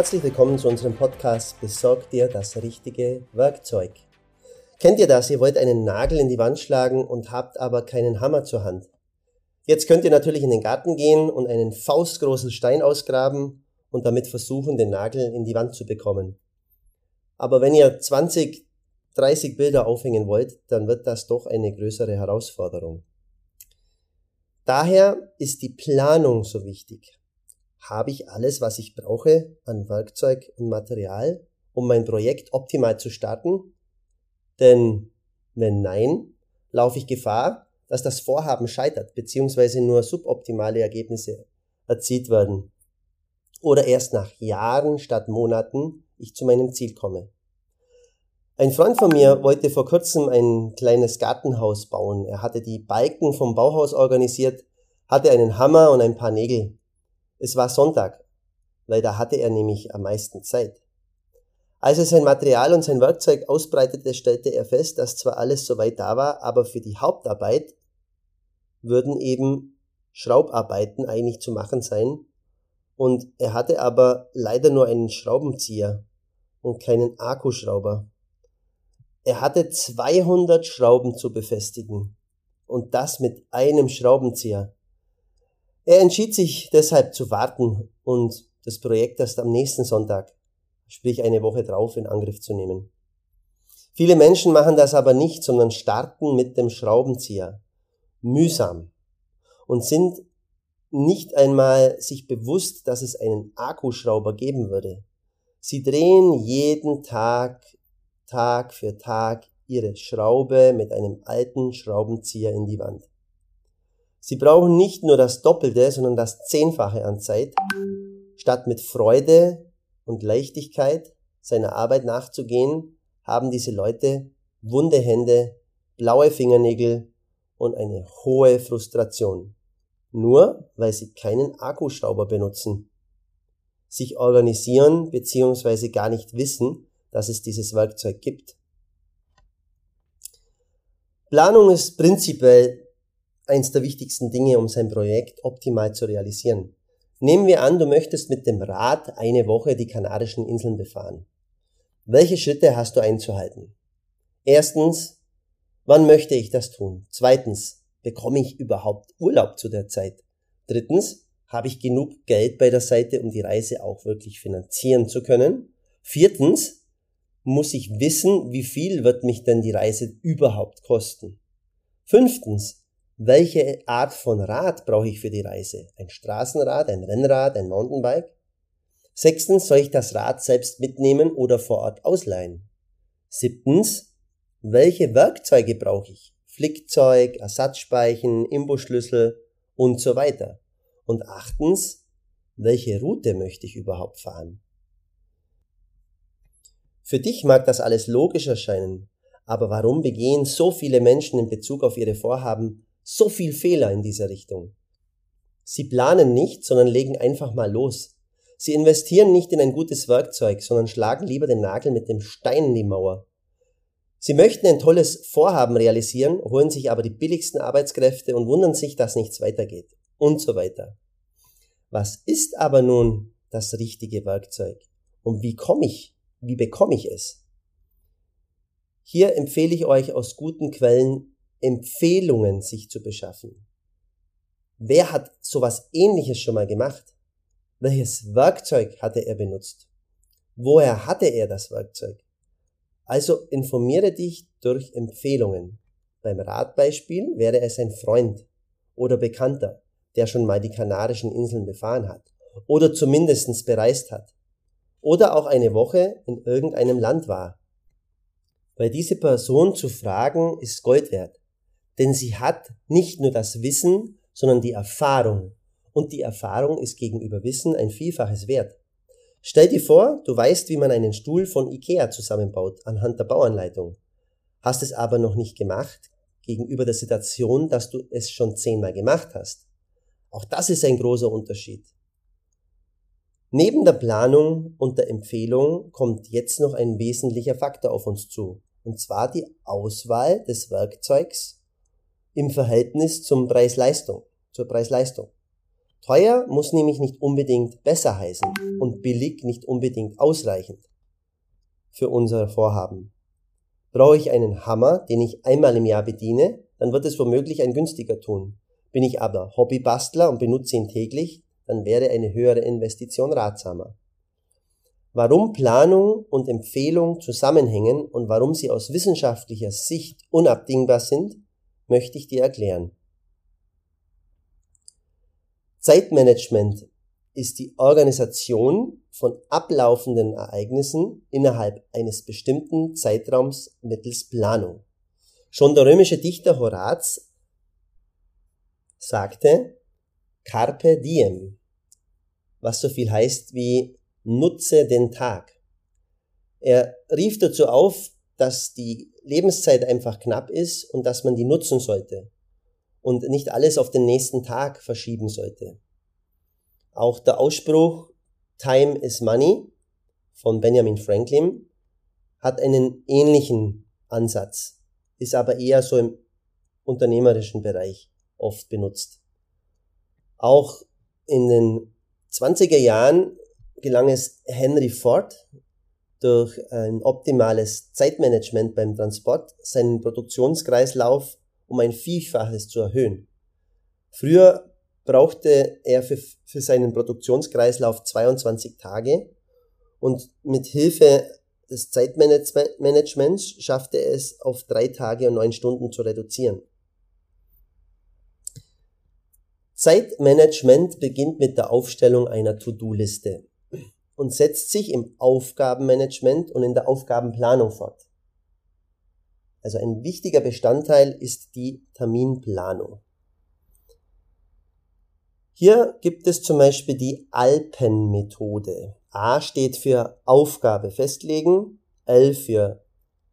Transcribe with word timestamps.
Herzlich 0.00 0.22
willkommen 0.22 0.56
zu 0.56 0.66
unserem 0.66 0.96
Podcast 0.96 1.60
Besorg 1.60 2.08
dir 2.08 2.26
das 2.26 2.56
richtige 2.56 3.26
Werkzeug. 3.34 3.92
Kennt 4.78 4.98
ihr 4.98 5.06
das? 5.06 5.28
Ihr 5.28 5.40
wollt 5.40 5.58
einen 5.58 5.84
Nagel 5.84 6.18
in 6.18 6.30
die 6.30 6.38
Wand 6.38 6.58
schlagen 6.58 7.04
und 7.04 7.30
habt 7.30 7.60
aber 7.60 7.84
keinen 7.84 8.18
Hammer 8.18 8.42
zur 8.44 8.64
Hand. 8.64 8.88
Jetzt 9.66 9.88
könnt 9.88 10.04
ihr 10.04 10.10
natürlich 10.10 10.42
in 10.42 10.48
den 10.48 10.62
Garten 10.62 10.96
gehen 10.96 11.28
und 11.28 11.48
einen 11.48 11.72
faustgroßen 11.72 12.50
Stein 12.50 12.80
ausgraben 12.80 13.62
und 13.90 14.06
damit 14.06 14.26
versuchen, 14.26 14.78
den 14.78 14.88
Nagel 14.88 15.34
in 15.34 15.44
die 15.44 15.54
Wand 15.54 15.74
zu 15.74 15.84
bekommen. 15.84 16.38
Aber 17.36 17.60
wenn 17.60 17.74
ihr 17.74 18.00
20, 18.00 18.66
30 19.16 19.58
Bilder 19.58 19.86
aufhängen 19.86 20.26
wollt, 20.26 20.60
dann 20.68 20.88
wird 20.88 21.06
das 21.06 21.26
doch 21.26 21.44
eine 21.44 21.74
größere 21.74 22.16
Herausforderung. 22.16 23.02
Daher 24.64 25.34
ist 25.36 25.60
die 25.60 25.74
Planung 25.74 26.42
so 26.44 26.64
wichtig 26.64 27.19
habe 27.80 28.10
ich 28.10 28.28
alles, 28.28 28.60
was 28.60 28.78
ich 28.78 28.94
brauche 28.94 29.56
an 29.64 29.88
Werkzeug 29.88 30.52
und 30.56 30.68
Material, 30.68 31.46
um 31.72 31.86
mein 31.86 32.04
Projekt 32.04 32.52
optimal 32.52 32.98
zu 32.98 33.10
starten? 33.10 33.74
Denn 34.58 35.10
wenn 35.54 35.80
nein, 35.80 36.34
laufe 36.70 36.98
ich 36.98 37.06
Gefahr, 37.06 37.66
dass 37.88 38.02
das 38.02 38.20
Vorhaben 38.20 38.68
scheitert, 38.68 39.14
beziehungsweise 39.14 39.80
nur 39.80 40.02
suboptimale 40.02 40.80
Ergebnisse 40.80 41.46
erzielt 41.88 42.28
werden. 42.28 42.70
Oder 43.62 43.86
erst 43.86 44.12
nach 44.12 44.30
Jahren 44.38 44.98
statt 44.98 45.28
Monaten 45.28 46.04
ich 46.16 46.34
zu 46.34 46.44
meinem 46.44 46.72
Ziel 46.72 46.94
komme. 46.94 47.28
Ein 48.56 48.72
Freund 48.72 48.98
von 48.98 49.08
mir 49.08 49.42
wollte 49.42 49.70
vor 49.70 49.86
kurzem 49.86 50.28
ein 50.28 50.74
kleines 50.76 51.18
Gartenhaus 51.18 51.86
bauen. 51.86 52.26
Er 52.26 52.42
hatte 52.42 52.60
die 52.60 52.78
Balken 52.78 53.32
vom 53.32 53.54
Bauhaus 53.54 53.94
organisiert, 53.94 54.64
hatte 55.08 55.30
einen 55.30 55.56
Hammer 55.56 55.90
und 55.90 56.02
ein 56.02 56.14
paar 56.14 56.30
Nägel. 56.30 56.78
Es 57.40 57.56
war 57.56 57.68
Sonntag, 57.68 58.22
weil 58.86 59.02
da 59.02 59.18
hatte 59.18 59.36
er 59.36 59.50
nämlich 59.50 59.94
am 59.94 60.02
meisten 60.02 60.44
Zeit. 60.44 60.80
Als 61.80 61.98
er 61.98 62.04
sein 62.04 62.24
Material 62.24 62.74
und 62.74 62.84
sein 62.84 63.00
Werkzeug 63.00 63.48
ausbreitete, 63.48 64.12
stellte 64.12 64.50
er 64.50 64.66
fest, 64.66 64.98
dass 64.98 65.16
zwar 65.16 65.38
alles 65.38 65.64
soweit 65.64 65.98
da 65.98 66.16
war, 66.16 66.42
aber 66.42 66.66
für 66.66 66.82
die 66.82 66.98
Hauptarbeit 66.98 67.74
würden 68.82 69.18
eben 69.18 69.78
Schraubarbeiten 70.12 71.06
eigentlich 71.06 71.40
zu 71.40 71.52
machen 71.52 71.80
sein. 71.80 72.26
Und 72.96 73.28
er 73.38 73.54
hatte 73.54 73.80
aber 73.80 74.28
leider 74.34 74.68
nur 74.68 74.86
einen 74.86 75.08
Schraubenzieher 75.08 76.04
und 76.60 76.82
keinen 76.82 77.18
Akkuschrauber. 77.18 78.06
Er 79.24 79.40
hatte 79.40 79.70
200 79.70 80.66
Schrauben 80.66 81.16
zu 81.16 81.32
befestigen. 81.32 82.16
Und 82.66 82.92
das 82.92 83.20
mit 83.20 83.46
einem 83.50 83.88
Schraubenzieher. 83.88 84.74
Er 85.90 85.98
entschied 85.98 86.36
sich 86.36 86.70
deshalb 86.72 87.16
zu 87.16 87.32
warten 87.32 87.88
und 88.04 88.48
das 88.64 88.78
Projekt 88.78 89.18
erst 89.18 89.40
am 89.40 89.50
nächsten 89.50 89.82
Sonntag, 89.82 90.32
sprich 90.86 91.24
eine 91.24 91.42
Woche 91.42 91.64
drauf, 91.64 91.96
in 91.96 92.06
Angriff 92.06 92.40
zu 92.40 92.54
nehmen. 92.54 92.92
Viele 93.94 94.14
Menschen 94.14 94.52
machen 94.52 94.76
das 94.76 94.94
aber 94.94 95.14
nicht, 95.14 95.42
sondern 95.42 95.72
starten 95.72 96.36
mit 96.36 96.56
dem 96.56 96.70
Schraubenzieher. 96.70 97.60
Mühsam. 98.20 98.92
Und 99.66 99.84
sind 99.84 100.22
nicht 100.92 101.36
einmal 101.36 102.00
sich 102.00 102.28
bewusst, 102.28 102.86
dass 102.86 103.02
es 103.02 103.16
einen 103.16 103.50
Akkuschrauber 103.56 104.36
geben 104.36 104.70
würde. 104.70 105.02
Sie 105.58 105.82
drehen 105.82 106.34
jeden 106.34 107.02
Tag, 107.02 107.66
Tag 108.28 108.74
für 108.74 108.96
Tag 108.96 109.48
ihre 109.66 109.96
Schraube 109.96 110.72
mit 110.72 110.92
einem 110.92 111.20
alten 111.24 111.72
Schraubenzieher 111.72 112.52
in 112.52 112.66
die 112.66 112.78
Wand. 112.78 113.09
Sie 114.20 114.36
brauchen 114.36 114.76
nicht 114.76 115.02
nur 115.02 115.16
das 115.16 115.42
Doppelte, 115.42 115.90
sondern 115.90 116.14
das 116.14 116.44
Zehnfache 116.44 117.04
an 117.04 117.20
Zeit, 117.20 117.54
statt 118.36 118.66
mit 118.66 118.80
Freude 118.80 119.72
und 120.04 120.22
Leichtigkeit 120.22 121.14
seiner 121.40 121.74
Arbeit 121.74 122.04
nachzugehen, 122.04 122.98
haben 123.22 123.50
diese 123.50 123.70
Leute 123.70 124.30
wunde 124.62 124.98
Hände, 124.98 125.56
blaue 125.96 126.30
Fingernägel 126.30 127.12
und 127.56 127.74
eine 127.74 128.06
hohe 128.24 128.60
Frustration. 128.60 129.54
Nur 130.12 130.70
weil 130.76 130.92
sie 130.92 131.12
keinen 131.12 131.58
Akkuschrauber 131.58 132.26
benutzen, 132.26 132.90
sich 133.88 134.18
organisieren 134.18 135.10
bzw. 135.10 135.88
gar 135.88 136.08
nicht 136.08 136.34
wissen, 136.34 136.86
dass 137.10 137.28
es 137.28 137.42
dieses 137.42 137.74
Werkzeug 137.74 138.20
gibt. 138.20 138.56
Planung 141.30 141.70
ist 141.70 141.96
prinzipiell 141.96 142.88
eins 143.50 143.72
der 143.72 143.82
wichtigsten 143.82 144.30
Dinge, 144.30 144.58
um 144.58 144.68
sein 144.68 144.88
Projekt 144.88 145.44
optimal 145.44 145.94
zu 145.94 146.06
realisieren. 146.06 146.74
Nehmen 147.18 147.46
wir 147.46 147.62
an, 147.62 147.78
du 147.78 147.86
möchtest 147.86 148.30
mit 148.30 148.46
dem 148.46 148.62
Rad 148.62 149.18
eine 149.18 149.46
Woche 149.46 149.76
die 149.76 149.86
Kanarischen 149.86 150.48
Inseln 150.48 150.78
befahren. 150.78 151.26
Welche 152.06 152.38
Schritte 152.38 152.76
hast 152.76 152.96
du 152.96 153.00
einzuhalten? 153.00 153.74
Erstens, 154.44 155.20
wann 155.84 156.06
möchte 156.06 156.34
ich 156.34 156.48
das 156.48 156.70
tun? 156.70 157.06
Zweitens, 157.10 157.84
bekomme 158.02 158.40
ich 158.40 158.58
überhaupt 158.58 159.14
Urlaub 159.18 159.58
zu 159.58 159.68
der 159.68 159.86
Zeit? 159.88 160.24
Drittens, 160.66 161.26
habe 161.46 161.68
ich 161.68 161.80
genug 161.80 162.24
Geld 162.26 162.58
bei 162.58 162.70
der 162.70 162.80
Seite, 162.80 163.20
um 163.20 163.30
die 163.30 163.40
Reise 163.40 163.82
auch 163.82 164.04
wirklich 164.04 164.40
finanzieren 164.40 165.08
zu 165.08 165.22
können? 165.22 165.74
Viertens, 166.00 166.86
muss 167.42 167.74
ich 167.74 167.90
wissen, 167.98 168.52
wie 168.52 168.62
viel 168.62 169.02
wird 169.02 169.24
mich 169.24 169.42
denn 169.44 169.60
die 169.60 169.72
Reise 169.72 170.16
überhaupt 170.22 170.82
kosten? 170.82 171.40
Fünftens, 172.04 172.79
welche 173.22 173.82
Art 173.86 174.14
von 174.14 174.40
Rad 174.40 174.86
brauche 174.86 175.06
ich 175.06 175.20
für 175.20 175.28
die 175.28 175.42
Reise? 175.42 175.88
Ein 175.98 176.08
Straßenrad, 176.08 176.88
ein 176.88 177.04
Rennrad, 177.04 177.54
ein 177.58 177.68
Mountainbike? 177.68 178.34
Sechstens, 179.12 179.66
soll 179.66 179.76
ich 179.76 179.90
das 179.90 180.14
Rad 180.14 180.42
selbst 180.42 180.80
mitnehmen 180.80 181.30
oder 181.30 181.58
vor 181.58 181.80
Ort 181.80 182.02
ausleihen? 182.02 182.66
Siebtens, 183.28 184.16
welche 184.62 185.14
Werkzeuge 185.14 185.74
brauche 185.74 186.10
ich? 186.10 186.34
Flickzeug, 186.46 187.36
Ersatzspeichen, 187.36 188.46
Imbusschlüssel 188.46 189.38
und 189.76 190.00
so 190.00 190.16
weiter. 190.16 190.58
Und 191.04 191.26
achtens, 191.26 192.06
welche 192.56 193.00
Route 193.00 193.34
möchte 193.34 193.66
ich 193.66 193.76
überhaupt 193.76 194.18
fahren? 194.18 194.62
Für 197.02 197.20
dich 197.20 197.44
mag 197.44 197.66
das 197.66 197.80
alles 197.80 198.06
logisch 198.06 198.46
erscheinen, 198.46 199.10
aber 199.44 199.68
warum 199.68 200.00
begehen 200.00 200.46
so 200.46 200.70
viele 200.70 201.02
Menschen 201.02 201.38
in 201.38 201.50
Bezug 201.50 201.84
auf 201.84 201.98
ihre 201.98 202.14
Vorhaben 202.14 202.86
so 203.02 203.28
viel 203.28 203.52
Fehler 203.52 203.90
in 203.90 204.02
dieser 204.02 204.28
Richtung. 204.28 204.74
Sie 205.64 205.84
planen 205.84 206.34
nicht, 206.34 206.64
sondern 206.64 206.88
legen 206.88 207.16
einfach 207.16 207.54
mal 207.54 207.70
los. 207.70 208.16
Sie 208.56 208.74
investieren 208.74 209.32
nicht 209.32 209.52
in 209.52 209.60
ein 209.60 209.72
gutes 209.72 210.08
Werkzeug, 210.08 210.62
sondern 210.62 210.86
schlagen 210.86 211.26
lieber 211.26 211.46
den 211.46 211.60
Nagel 211.60 211.92
mit 211.92 212.08
dem 212.08 212.20
Stein 212.20 212.64
in 212.64 212.74
die 212.74 212.84
Mauer. 212.84 213.26
Sie 214.18 214.34
möchten 214.34 214.66
ein 214.66 214.78
tolles 214.78 215.28
Vorhaben 215.28 215.76
realisieren, 215.76 216.40
holen 216.42 216.70
sich 216.70 216.90
aber 216.90 217.02
die 217.02 217.10
billigsten 217.10 217.60
Arbeitskräfte 217.60 218.36
und 218.36 218.46
wundern 218.46 218.74
sich, 218.74 218.96
dass 218.96 219.16
nichts 219.16 219.40
weitergeht. 219.40 219.96
Und 220.18 220.42
so 220.42 220.54
weiter. 220.54 220.98
Was 221.88 222.22
ist 222.26 222.58
aber 222.58 222.82
nun 222.82 223.32
das 223.48 223.78
richtige 223.78 224.26
Werkzeug? 224.26 224.78
Und 225.22 225.42
wie 225.42 225.54
komme 225.54 225.86
ich, 225.86 226.14
wie 226.40 226.56
bekomme 226.56 226.94
ich 226.94 227.06
es? 227.06 227.46
Hier 229.02 229.36
empfehle 229.36 229.74
ich 229.74 229.86
euch 229.86 230.12
aus 230.12 230.36
guten 230.36 230.70
Quellen 230.70 231.29
Empfehlungen 231.60 232.62
sich 232.62 232.90
zu 232.90 233.02
beschaffen. 233.02 233.66
Wer 234.78 235.12
hat 235.12 235.30
sowas 235.40 235.88
ähnliches 235.92 236.38
schon 236.38 236.54
mal 236.54 236.66
gemacht? 236.66 237.14
Welches 237.80 238.34
Werkzeug 238.34 239.00
hatte 239.02 239.20
er 239.20 239.34
benutzt? 239.34 239.88
Woher 240.56 241.06
hatte 241.06 241.26
er 241.26 241.46
das 241.46 241.70
Werkzeug? 241.70 242.24
Also 243.04 243.46
informiere 243.50 244.12
dich 244.12 244.48
durch 244.60 244.92
Empfehlungen. 244.94 245.78
Beim 246.22 246.40
Radbeispiel 246.40 247.32
wäre 247.36 247.60
es 247.60 247.78
ein 247.78 247.90
Freund 247.90 248.46
oder 248.94 249.16
Bekannter, 249.16 249.82
der 250.16 250.26
schon 250.26 250.44
mal 250.44 250.60
die 250.60 250.70
Kanarischen 250.70 251.32
Inseln 251.32 251.66
befahren 251.66 252.08
hat 252.08 252.32
oder 252.66 252.92
zumindestens 252.92 253.64
bereist 253.64 254.10
hat 254.10 254.34
oder 255.00 255.36
auch 255.36 255.46
eine 255.46 255.72
Woche 255.72 256.22
in 256.26 256.42
irgendeinem 256.44 256.98
Land 256.98 257.28
war. 257.28 257.58
Weil 258.76 258.90
diese 258.90 259.16
Person 259.16 259.74
zu 259.74 259.88
fragen 259.88 260.58
ist 260.60 260.82
Gold 260.82 261.10
wert. 261.12 261.39
Denn 262.00 262.14
sie 262.14 262.34
hat 262.34 262.72
nicht 262.88 263.20
nur 263.20 263.30
das 263.30 263.60
Wissen, 263.62 264.18
sondern 264.32 264.62
die 264.62 264.72
Erfahrung. 264.72 265.52
Und 265.92 266.12
die 266.12 266.22
Erfahrung 266.22 266.78
ist 266.78 266.96
gegenüber 266.96 267.44
Wissen 267.44 267.76
ein 267.76 267.90
Vielfaches 267.90 268.48
wert. 268.48 268.74
Stell 269.42 269.68
dir 269.68 269.82
vor, 269.82 270.22
du 270.24 270.34
weißt, 270.34 270.70
wie 270.70 270.78
man 270.78 270.90
einen 270.90 271.12
Stuhl 271.12 271.44
von 271.44 271.70
Ikea 271.70 272.10
zusammenbaut 272.10 272.80
anhand 272.86 273.20
der 273.20 273.24
Bauanleitung. 273.24 273.96
Hast 274.62 274.82
es 274.82 274.94
aber 274.94 275.18
noch 275.18 275.34
nicht 275.34 275.58
gemacht, 275.58 276.00
gegenüber 276.42 276.86
der 276.86 276.94
Situation, 276.94 277.68
dass 277.68 277.90
du 277.90 278.00
es 278.10 278.30
schon 278.30 278.56
zehnmal 278.56 278.94
gemacht 278.94 279.34
hast. 279.34 279.66
Auch 280.30 280.46
das 280.46 280.70
ist 280.70 280.84
ein 280.86 280.98
großer 280.98 281.30
Unterschied. 281.30 281.84
Neben 283.50 283.84
der 283.84 283.92
Planung 283.92 284.74
und 284.78 284.96
der 284.96 285.10
Empfehlung 285.10 285.92
kommt 285.92 286.28
jetzt 286.28 286.60
noch 286.60 286.72
ein 286.72 286.98
wesentlicher 286.98 287.56
Faktor 287.56 287.90
auf 287.90 288.06
uns 288.06 288.28
zu, 288.28 288.62
und 288.84 288.98
zwar 288.98 289.30
die 289.30 289.44
Auswahl 289.64 290.42
des 290.44 290.70
Werkzeugs 290.70 291.59
im 292.34 292.50
Verhältnis 292.50 293.22
zum 293.22 293.48
Preis-Leistung, 293.48 294.22
zur 294.52 294.68
Preis-Leistung. 294.68 295.28
Teuer 296.02 296.46
muss 296.48 296.72
nämlich 296.72 296.98
nicht 296.98 297.20
unbedingt 297.20 297.82
besser 297.82 298.18
heißen 298.18 298.78
und 298.78 299.02
billig 299.02 299.44
nicht 299.44 299.64
unbedingt 299.64 300.18
ausreichend 300.18 300.88
für 301.90 302.08
unser 302.08 302.48
Vorhaben. 302.48 303.12
Brauche 303.92 304.16
ich 304.16 304.30
einen 304.30 304.64
Hammer, 304.64 305.00
den 305.00 305.20
ich 305.20 305.44
einmal 305.44 305.76
im 305.76 305.84
Jahr 305.84 306.04
bediene, 306.04 306.60
dann 306.78 306.92
wird 306.92 307.04
es 307.04 307.18
womöglich 307.18 307.62
ein 307.62 307.74
günstiger 307.74 308.20
tun. 308.20 308.56
Bin 308.92 309.02
ich 309.02 309.20
aber 309.20 309.52
Hobbybastler 309.56 310.30
und 310.30 310.38
benutze 310.38 310.76
ihn 310.76 310.88
täglich, 310.88 311.42
dann 311.66 311.84
wäre 311.84 312.10
eine 312.10 312.32
höhere 312.32 312.60
Investition 312.60 313.32
ratsamer. 313.32 313.94
Warum 315.12 315.52
Planung 315.52 316.24
und 316.30 316.48
Empfehlung 316.48 317.20
zusammenhängen 317.20 318.06
und 318.06 318.28
warum 318.28 318.54
sie 318.54 318.70
aus 318.70 318.92
wissenschaftlicher 318.92 319.72
Sicht 319.72 320.22
unabdingbar 320.30 321.00
sind, 321.00 321.36
möchte 321.90 322.18
ich 322.18 322.28
dir 322.28 322.42
erklären. 322.42 322.92
Zeitmanagement 325.80 326.88
ist 327.34 327.58
die 327.58 327.74
Organisation 327.78 329.02
von 329.10 329.38
ablaufenden 329.48 330.34
Ereignissen 330.34 331.26
innerhalb 331.30 331.86
eines 331.92 332.24
bestimmten 332.24 332.96
Zeitraums 332.96 333.76
mittels 333.82 334.28
Planung. 334.28 334.84
Schon 335.50 335.74
der 335.74 335.86
römische 335.86 336.18
Dichter 336.18 336.58
Horaz 336.58 337.32
sagte 338.98 339.78
Carpe 340.44 341.00
diem, 341.00 341.58
was 342.60 342.80
so 342.80 342.88
viel 342.88 343.10
heißt 343.10 343.54
wie 343.54 343.98
nutze 344.22 344.86
den 344.86 345.10
Tag. 345.10 345.52
Er 346.60 346.94
rief 347.10 347.38
dazu 347.38 347.66
auf, 347.66 348.10
dass 348.40 348.72
die 348.72 349.12
Lebenszeit 349.22 349.84
einfach 349.84 350.18
knapp 350.18 350.48
ist 350.48 350.84
und 350.94 351.04
dass 351.04 351.24
man 351.24 351.36
die 351.36 351.44
nutzen 351.44 351.78
sollte 351.78 352.30
und 353.02 353.22
nicht 353.28 353.52
alles 353.52 353.76
auf 353.76 353.90
den 353.90 354.06
nächsten 354.06 354.42
Tag 354.42 354.82
verschieben 354.82 355.28
sollte. 355.28 355.78
Auch 356.92 357.20
der 357.20 357.38
Ausspruch 357.38 358.10
Time 358.56 358.96
is 358.98 359.20
Money 359.20 359.70
von 360.32 360.60
Benjamin 360.60 360.96
Franklin 360.96 361.68
hat 362.38 362.62
einen 362.62 363.04
ähnlichen 363.06 363.86
Ansatz, 364.08 364.80
ist 365.18 365.34
aber 365.34 365.58
eher 365.58 365.82
so 365.82 365.98
im 365.98 366.16
unternehmerischen 366.84 367.62
Bereich 367.62 368.10
oft 368.38 368.70
benutzt. 368.70 369.20
Auch 370.38 370.80
in 371.26 371.48
den 371.50 371.94
20er 372.32 372.78
Jahren 372.78 373.36
gelang 373.82 374.08
es 374.08 374.40
Henry 374.46 374.88
Ford 374.88 375.46
durch 376.20 376.60
ein 376.70 377.02
optimales 377.02 377.92
Zeitmanagement 377.92 378.74
beim 378.74 378.94
Transport 378.94 379.54
seinen 379.62 380.00
Produktionskreislauf 380.00 381.38
um 381.66 381.80
ein 381.80 381.92
Vielfaches 381.92 382.68
zu 382.68 382.80
erhöhen. 382.80 383.28
Früher 384.10 384.72
brauchte 385.04 385.80
er 385.84 386.02
für, 386.02 386.18
für 386.44 386.60
seinen 386.60 386.92
Produktionskreislauf 386.92 388.02
22 388.04 388.76
Tage 388.76 389.30
und 390.00 390.28
mit 390.42 390.66
Hilfe 390.66 391.24
des 391.70 391.90
Zeitmanagements 391.90 393.54
schaffte 393.62 393.98
er 393.98 394.12
es 394.14 394.40
auf 394.40 394.64
drei 394.64 394.88
Tage 394.88 395.28
und 395.28 395.34
neun 395.34 395.52
Stunden 395.52 395.92
zu 395.92 396.02
reduzieren. 396.02 396.60
Zeitmanagement 399.74 400.98
beginnt 400.98 401.38
mit 401.38 401.56
der 401.56 401.70
Aufstellung 401.70 402.26
einer 402.28 402.58
To-Do-Liste 402.58 403.44
und 404.20 404.34
setzt 404.34 404.70
sich 404.70 404.92
im 404.92 405.14
Aufgabenmanagement 405.16 406.50
und 406.52 406.62
in 406.62 406.74
der 406.74 406.86
Aufgabenplanung 406.86 407.70
fort. 407.70 408.06
Also 409.62 409.78
ein 409.78 410.04
wichtiger 410.04 410.40
Bestandteil 410.40 411.16
ist 411.18 411.54
die 411.54 411.86
Terminplanung. 411.94 413.00
Hier 415.54 415.96
gibt 416.02 416.26
es 416.26 416.42
zum 416.42 416.58
Beispiel 416.58 416.98
die 416.98 417.28
Alpenmethode. 417.30 418.96
A 419.08 419.40
steht 419.40 419.78
für 419.78 420.20
Aufgabe 420.26 420.90
festlegen, 420.90 421.80
L 422.04 422.34
für 422.34 422.84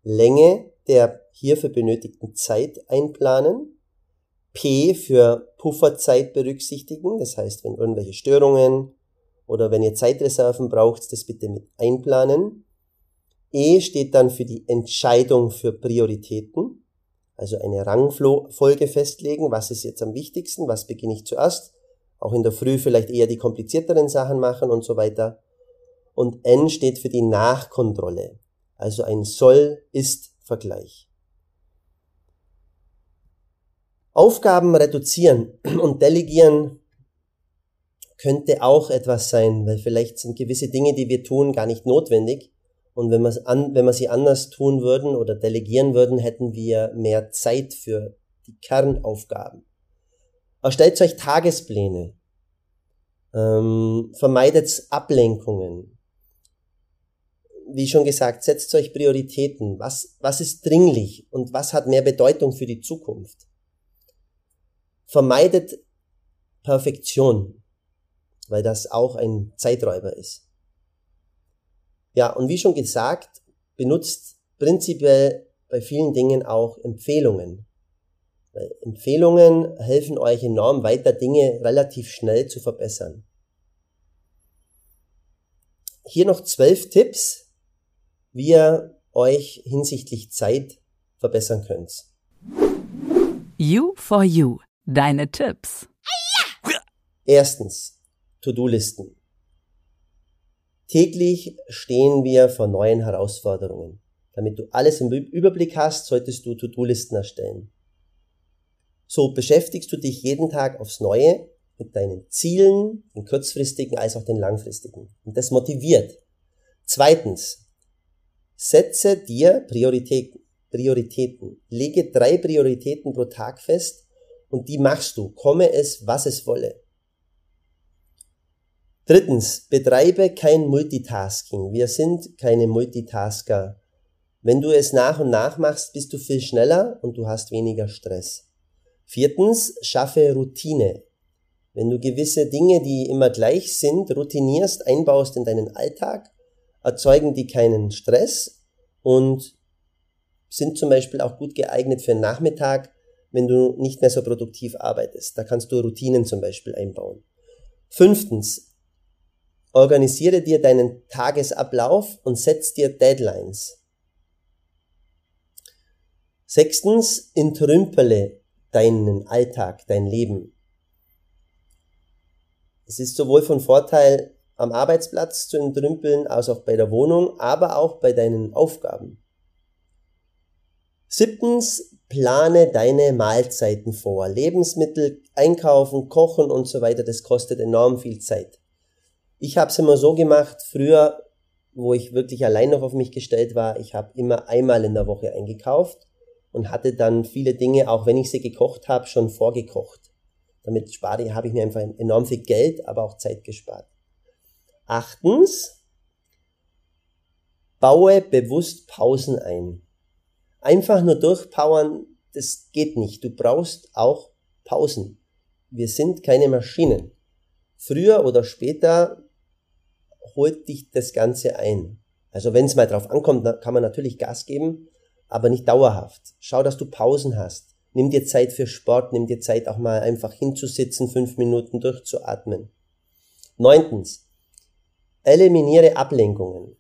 Länge 0.04 0.72
der 0.88 1.20
hierfür 1.32 1.70
benötigten 1.70 2.34
Zeit 2.34 2.90
einplanen 2.90 3.78
P 4.54 4.96
für 4.96 5.54
Pufferzeit 5.58 6.32
berücksichtigen, 6.32 7.18
das 7.20 7.36
heißt, 7.36 7.66
wenn 7.66 7.76
irgendwelche 7.76 8.14
Störungen 8.14 8.97
oder 9.48 9.72
wenn 9.72 9.82
ihr 9.82 9.96
Zeitreserven 9.96 10.70
braucht, 10.70 11.12
das 11.12 11.24
bitte 11.24 11.50
mit 11.50 11.68
einplanen. 11.78 12.66
E 13.52 13.80
steht 13.80 14.14
dann 14.14 14.30
für 14.30 14.46
die 14.46 14.68
Entscheidung 14.68 15.52
für 15.52 15.72
Prioritäten, 15.72 16.84
also 17.38 17.58
eine 17.58 17.86
Rangfolge 17.86 18.88
festlegen, 18.88 19.50
was 19.50 19.72
ist 19.72 19.84
jetzt 19.84 20.02
am 20.02 20.14
wichtigsten, 20.14 20.68
was 20.68 20.86
beginne 20.86 21.14
ich 21.14 21.26
zuerst, 21.26 21.74
auch 22.20 22.34
in 22.34 22.44
der 22.44 22.52
Früh 22.52 22.78
vielleicht 22.78 23.10
eher 23.10 23.28
die 23.28 23.38
komplizierteren 23.38 24.10
Sachen 24.10 24.40
machen 24.40 24.70
und 24.70 24.84
so 24.84 24.98
weiter. 24.98 25.40
Und 26.14 26.46
N 26.46 26.70
steht 26.70 27.00
für 27.00 27.10
die 27.10 27.22
Nachkontrolle, 27.22 28.40
also 28.76 29.04
ein 29.04 29.24
Soll-Ist-Vergleich. 29.24 31.08
Aufgaben 34.14 34.76
reduzieren 34.76 35.60
und 35.80 36.02
delegieren 36.02 36.80
könnte 38.18 38.62
auch 38.62 38.90
etwas 38.90 39.30
sein, 39.30 39.66
weil 39.66 39.78
vielleicht 39.78 40.20
sind 40.20 40.38
gewisse 40.38 40.70
Dinge, 40.70 40.96
die 40.96 41.08
wir 41.08 41.24
tun, 41.24 41.54
gar 41.54 41.66
nicht 41.66 41.86
notwendig. 41.86 42.52
Und 42.94 43.12
wenn, 43.12 43.26
an, 43.26 43.76
wenn 43.76 43.86
wir 43.86 43.94
sie 43.94 44.10
anders 44.10 44.50
tun 44.50 44.82
würden 44.82 45.16
oder 45.16 45.36
delegieren 45.36 45.94
würden, 45.94 46.18
hätten 46.18 46.54
wir 46.54 46.92
mehr 46.96 47.32
Zeit 47.32 47.74
für 47.74 48.16
die 48.48 48.58
Kernaufgaben. 48.58 49.66
Erstellt 50.64 51.00
euch 51.02 51.16
Tagespläne. 51.16 52.16
Ähm, 53.34 54.14
vermeidet 54.18 54.88
Ablenkungen. 54.90 55.98
Wie 57.72 57.88
schon 57.88 58.06
gesagt, 58.06 58.44
setzt 58.44 58.74
euch 58.74 58.94
Prioritäten. 58.94 59.78
Was, 59.78 60.18
was 60.22 60.42
ist 60.42 60.66
dringlich 60.66 61.28
und 61.30 61.54
was 61.54 61.74
hat 61.74 61.86
mehr 61.86 62.02
Bedeutung 62.02 62.54
für 62.54 62.66
die 62.66 62.82
Zukunft? 62.82 63.48
vermeidet 65.08 65.80
Perfektion, 66.64 67.64
weil 68.50 68.64
das 68.64 68.90
auch 68.90 69.16
ein 69.16 69.54
Zeiträuber 69.58 70.16
ist. 70.16 70.48
Ja, 72.14 72.34
und 72.34 72.48
wie 72.48 72.58
schon 72.58 72.74
gesagt, 72.74 73.42
benutzt 73.76 74.38
prinzipiell 74.58 75.48
bei 75.70 75.82
vielen 75.82 76.14
Dingen 76.14 76.44
auch 76.44 76.78
Empfehlungen. 76.80 77.68
Weil 78.54 78.74
Empfehlungen 78.82 79.78
helfen 79.78 80.18
euch 80.18 80.44
enorm 80.44 80.84
weiter, 80.84 81.14
Dinge 81.14 81.60
relativ 81.62 82.10
schnell 82.10 82.48
zu 82.48 82.60
verbessern. 82.60 83.24
Hier 86.06 86.26
noch 86.26 86.42
zwölf 86.42 86.90
Tipps, 86.90 87.52
wie 88.32 88.50
ihr 88.50 89.00
euch 89.12 89.62
hinsichtlich 89.66 90.32
Zeit 90.32 90.80
verbessern 91.18 91.66
könnt. 91.68 92.06
You 93.58 93.94
for 93.96 94.24
You 94.24 94.60
Deine 94.86 95.30
Tipps. 95.30 95.88
Erstens, 97.26 97.97
To-Do-Listen. 98.42 99.16
Täglich 100.88 101.58
stehen 101.68 102.24
wir 102.24 102.50
vor 102.50 102.68
neuen 102.68 103.04
Herausforderungen. 103.04 104.00
Damit 104.34 104.60
du 104.60 104.68
alles 104.72 105.02
im 105.02 105.12
Überblick 105.12 105.76
hast, 105.76 106.06
solltest 106.06 106.46
du 106.46 106.56
To-Do-Listen 106.56 107.16
erstellen. 107.16 107.72
So 109.08 109.34
beschäftigst 109.34 109.92
du 109.92 109.98
dich 109.98 110.22
jeden 110.22 110.50
Tag 110.50 110.80
aufs 110.80 111.00
Neue 111.00 111.50
mit 111.78 111.96
deinen 111.96 112.30
Zielen, 112.30 113.04
den 113.16 113.26
kurzfristigen 113.26 113.98
als 113.98 114.16
auch 114.16 114.24
den 114.24 114.38
langfristigen. 114.38 115.10
Und 115.24 115.38
das 115.38 115.52
motiviert. 115.52 116.20
Zweitens, 116.86 117.68
setze 118.56 119.18
dir 119.18 119.66
Prioritäten. 119.68 120.42
Prioritäten. 120.70 121.62
Lege 121.70 122.12
drei 122.12 122.38
Prioritäten 122.38 123.14
pro 123.14 123.26
Tag 123.26 123.62
fest 123.62 124.06
und 124.50 124.68
die 124.68 124.78
machst 124.78 125.18
du, 125.18 125.30
komme 125.30 125.72
es, 125.72 126.06
was 126.06 126.26
es 126.26 126.46
wolle. 126.46 126.82
Drittens, 129.08 129.68
betreibe 129.70 130.32
kein 130.32 130.68
Multitasking. 130.68 131.72
Wir 131.72 131.88
sind 131.88 132.38
keine 132.38 132.68
Multitasker. 132.68 133.80
Wenn 134.42 134.60
du 134.60 134.70
es 134.70 134.92
nach 134.92 135.22
und 135.22 135.30
nach 135.30 135.58
machst, 135.58 135.94
bist 135.94 136.12
du 136.12 136.18
viel 136.18 136.42
schneller 136.42 137.00
und 137.02 137.18
du 137.18 137.26
hast 137.26 137.52
weniger 137.52 137.88
Stress. 137.88 138.50
Viertens, 139.06 139.76
schaffe 139.82 140.34
Routine. 140.34 141.04
Wenn 141.74 141.90
du 141.90 142.00
gewisse 142.00 142.48
Dinge, 142.48 142.84
die 142.84 143.06
immer 143.06 143.30
gleich 143.30 143.80
sind, 143.80 144.14
routinierst, 144.14 144.86
einbaust 144.86 145.38
in 145.38 145.46
deinen 145.46 145.74
Alltag, 145.74 146.30
erzeugen 146.84 147.34
die 147.34 147.48
keinen 147.48 147.92
Stress 147.92 148.66
und 149.04 149.56
sind 150.50 150.78
zum 150.78 150.90
Beispiel 150.90 151.22
auch 151.22 151.38
gut 151.38 151.56
geeignet 151.56 152.02
für 152.02 152.12
den 152.12 152.20
Nachmittag, 152.20 152.94
wenn 153.32 153.48
du 153.48 153.78
nicht 153.78 154.02
mehr 154.02 154.10
so 154.10 154.22
produktiv 154.22 154.76
arbeitest. 154.78 155.38
Da 155.38 155.46
kannst 155.46 155.72
du 155.72 155.80
Routinen 155.80 156.26
zum 156.26 156.42
Beispiel 156.42 156.76
einbauen. 156.76 157.24
Fünftens, 157.88 158.68
organisiere 159.78 160.42
dir 160.42 160.60
deinen 160.60 161.08
Tagesablauf 161.08 162.18
und 162.24 162.36
setz 162.36 162.74
dir 162.74 162.98
Deadlines. 162.98 163.84
Sechstens, 166.48 167.32
entrümpele 167.36 168.40
deinen 168.72 169.28
Alltag, 169.28 169.86
dein 169.86 170.08
Leben. 170.08 170.56
Es 172.88 173.00
ist 173.00 173.16
sowohl 173.16 173.44
von 173.44 173.60
Vorteil, 173.60 174.36
am 174.56 174.72
Arbeitsplatz 174.72 175.48
zu 175.48 175.58
entrümpeln, 175.58 176.26
als 176.26 176.50
auch 176.50 176.62
bei 176.62 176.76
der 176.76 176.90
Wohnung, 176.90 177.40
aber 177.40 177.78
auch 177.78 178.00
bei 178.00 178.14
deinen 178.14 178.56
Aufgaben. 178.56 179.22
Siebtens, 181.08 181.96
plane 182.10 182.72
deine 182.72 183.14
Mahlzeiten 183.14 183.94
vor. 183.94 184.28
Lebensmittel 184.28 185.22
einkaufen, 185.36 186.10
kochen 186.10 186.50
und 186.50 186.68
so 186.68 186.82
weiter, 186.82 187.04
das 187.04 187.22
kostet 187.22 187.60
enorm 187.60 188.00
viel 188.00 188.18
Zeit. 188.18 188.60
Ich 189.40 189.58
habe 189.58 189.70
es 189.70 189.78
immer 189.78 189.98
so 189.98 190.16
gemacht, 190.16 190.58
früher, 190.70 191.24
wo 191.74 191.94
ich 191.94 192.14
wirklich 192.14 192.44
allein 192.46 192.72
noch 192.72 192.82
auf 192.82 192.94
mich 192.94 193.12
gestellt 193.12 193.54
war, 193.54 193.80
ich 193.80 193.94
habe 193.94 194.12
immer 194.16 194.50
einmal 194.50 194.84
in 194.84 194.96
der 194.96 195.06
Woche 195.06 195.32
eingekauft 195.32 196.08
und 196.52 196.72
hatte 196.72 196.94
dann 196.94 197.24
viele 197.24 197.54
Dinge, 197.54 197.90
auch 197.90 198.06
wenn 198.06 198.18
ich 198.18 198.32
sie 198.32 198.42
gekocht 198.42 198.88
habe, 198.88 199.06
schon 199.06 199.30
vorgekocht. 199.30 200.12
Damit 200.64 200.92
spare, 200.92 201.34
habe 201.36 201.48
ich 201.48 201.54
mir 201.54 201.64
einfach 201.64 201.82
enorm 201.82 202.26
viel 202.26 202.42
Geld, 202.42 202.88
aber 202.88 203.04
auch 203.04 203.18
Zeit 203.18 203.44
gespart. 203.44 203.88
Achtens, 204.88 205.84
baue 207.80 208.22
bewusst 208.22 208.88
Pausen 208.88 209.38
ein. 209.38 209.84
Einfach 210.62 211.04
nur 211.04 211.16
durchpowern, 211.16 212.08
das 212.34 212.70
geht 212.72 212.98
nicht. 212.98 213.24
Du 213.24 213.30
brauchst 213.30 213.90
auch 213.94 214.32
Pausen. 214.64 215.22
Wir 215.70 215.88
sind 215.88 216.24
keine 216.24 216.48
Maschinen. 216.48 217.12
Früher 217.78 218.26
oder 218.26 218.44
später 218.44 219.27
holt 220.36 220.68
dich 220.68 220.92
das 220.92 221.14
Ganze 221.14 221.58
ein. 221.58 222.00
Also 222.32 222.54
wenn 222.54 222.66
es 222.66 222.76
mal 222.76 222.88
drauf 222.88 223.10
ankommt, 223.10 223.46
kann 223.62 223.74
man 223.74 223.84
natürlich 223.84 224.18
Gas 224.18 224.46
geben, 224.46 224.90
aber 225.28 225.50
nicht 225.50 225.68
dauerhaft. 225.68 226.22
Schau, 226.40 226.64
dass 226.64 226.78
du 226.78 226.86
Pausen 226.86 227.38
hast. 227.38 227.76
Nimm 227.94 228.10
dir 228.10 228.26
Zeit 228.26 228.54
für 228.54 228.68
Sport, 228.68 229.14
nimm 229.14 229.28
dir 229.28 229.40
Zeit 229.40 229.68
auch 229.68 229.78
mal 229.78 230.02
einfach 230.02 230.34
hinzusitzen, 230.34 231.10
fünf 231.10 231.38
Minuten 231.38 231.80
durchzuatmen. 231.80 232.70
Neuntens, 233.58 234.28
eliminiere 235.24 235.98
Ablenkungen. 235.98 236.76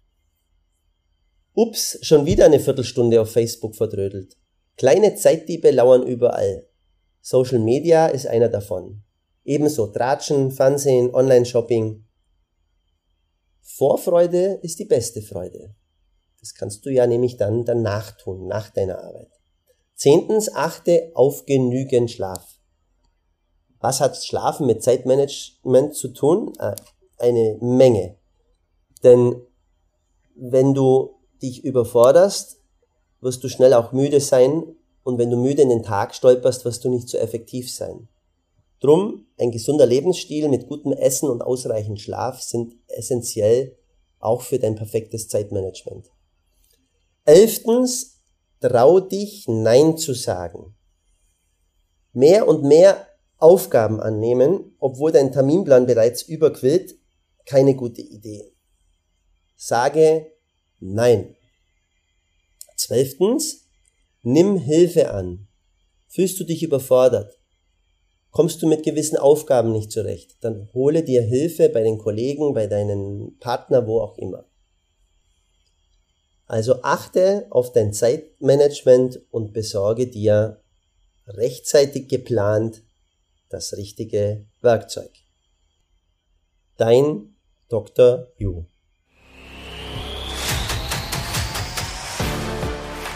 Ups, 1.54 1.98
schon 2.04 2.28
wieder 2.28 2.46
eine 2.46 2.60
Viertelstunde 2.60 3.20
auf 3.20 3.32
Facebook 3.32 3.76
verdrödelt. 3.76 4.38
Kleine 4.78 5.16
Zeitdiebe 5.16 5.72
lauern 5.72 6.06
überall. 6.06 6.68
Social 7.22 7.58
Media 7.58 8.08
ist 8.08 8.28
einer 8.28 8.48
davon. 8.48 9.02
Ebenso 9.44 9.88
Tratschen, 9.88 10.52
Fernsehen, 10.52 11.14
Online-Shopping. 11.16 12.06
Vorfreude 13.76 14.60
ist 14.64 14.80
die 14.80 14.86
beste 14.86 15.22
Freude. 15.22 15.76
Das 16.40 16.56
kannst 16.56 16.86
du 16.86 16.90
ja 16.90 17.06
nämlich 17.06 17.36
dann 17.36 17.66
danach 17.66 18.12
tun, 18.12 18.48
nach 18.48 18.70
deiner 18.70 19.04
Arbeit. 19.04 19.30
Zehntens, 19.94 20.54
achte 20.54 21.12
auf 21.16 21.46
genügend 21.46 22.10
Schlaf. 22.10 22.60
Was 23.80 24.00
hat 24.00 24.16
Schlafen 24.24 24.68
mit 24.68 24.84
Zeitmanagement 24.84 25.96
zu 25.96 26.10
tun? 26.10 26.54
Äh, 26.60 26.76
eine 27.18 27.58
Menge. 27.60 28.16
Denn 29.04 29.42
wenn 30.36 30.74
du 30.74 31.20
dich 31.42 31.64
überforderst, 31.64 32.62
wirst 33.22 33.44
du 33.44 33.50
schnell 33.50 33.74
auch 33.74 33.92
müde 33.92 34.22
sein 34.22 34.64
und 35.04 35.18
wenn 35.18 35.30
du 35.30 35.38
müde 35.38 35.62
in 35.62 35.70
den 35.70 35.84
Tag 35.84 36.16
stolperst, 36.16 36.64
wirst 36.64 36.86
du 36.86 36.90
nicht 36.90 37.10
so 37.10 37.18
effektiv 37.18 37.72
sein. 37.72 38.08
Drum, 38.80 39.26
ein 39.38 39.52
gesunder 39.52 39.86
Lebensstil 39.86 40.50
mit 40.50 40.68
gutem 40.68 40.94
Essen 40.94 41.30
und 41.30 41.42
ausreichend 41.42 42.00
Schlaf 42.00 42.42
sind 42.42 42.76
essentiell 42.88 43.76
auch 44.20 44.42
für 44.42 44.60
dein 44.60 44.76
perfektes 44.76 45.28
Zeitmanagement. 45.28 46.12
Elftens, 47.26 48.22
trau 48.60 49.00
dich 49.00 49.48
Nein 49.48 49.98
zu 49.98 50.14
sagen. 50.14 50.76
Mehr 52.14 52.48
und 52.48 52.64
mehr 52.64 53.08
Aufgaben 53.38 54.00
annehmen, 54.00 54.76
obwohl 54.80 55.12
dein 55.12 55.32
Terminplan 55.32 55.86
bereits 55.86 56.24
überquillt, 56.24 56.96
keine 57.46 57.76
gute 57.76 58.02
Idee. 58.02 58.52
Sage 59.56 60.32
Nein. 60.80 61.36
Zwölftens, 62.76 63.68
nimm 64.22 64.58
Hilfe 64.58 65.12
an. 65.12 65.48
Fühlst 66.08 66.40
du 66.40 66.44
dich 66.44 66.62
überfordert? 66.62 67.40
Kommst 68.38 68.62
du 68.62 68.68
mit 68.68 68.84
gewissen 68.84 69.18
Aufgaben 69.18 69.72
nicht 69.72 69.92
zurecht? 69.92 70.38
Dann 70.42 70.70
hole 70.76 71.02
dir 71.02 71.24
Hilfe 71.24 71.70
bei 71.70 71.82
den 71.82 71.98
Kollegen, 71.98 72.54
bei 72.54 72.68
deinen 72.68 73.36
Partner, 73.40 73.88
wo 73.88 74.00
auch 74.00 74.16
immer. 74.20 74.46
Also 76.46 76.84
achte 76.84 77.48
auf 77.50 77.72
dein 77.72 77.94
Zeitmanagement 77.94 79.20
und 79.32 79.54
besorge 79.54 80.06
dir 80.06 80.62
rechtzeitig 81.26 82.10
geplant 82.10 82.84
das 83.50 83.76
richtige 83.76 84.46
Werkzeug. 84.62 85.10
Dein 86.78 87.36
Dr. 87.70 88.28
Yu. 88.38 88.66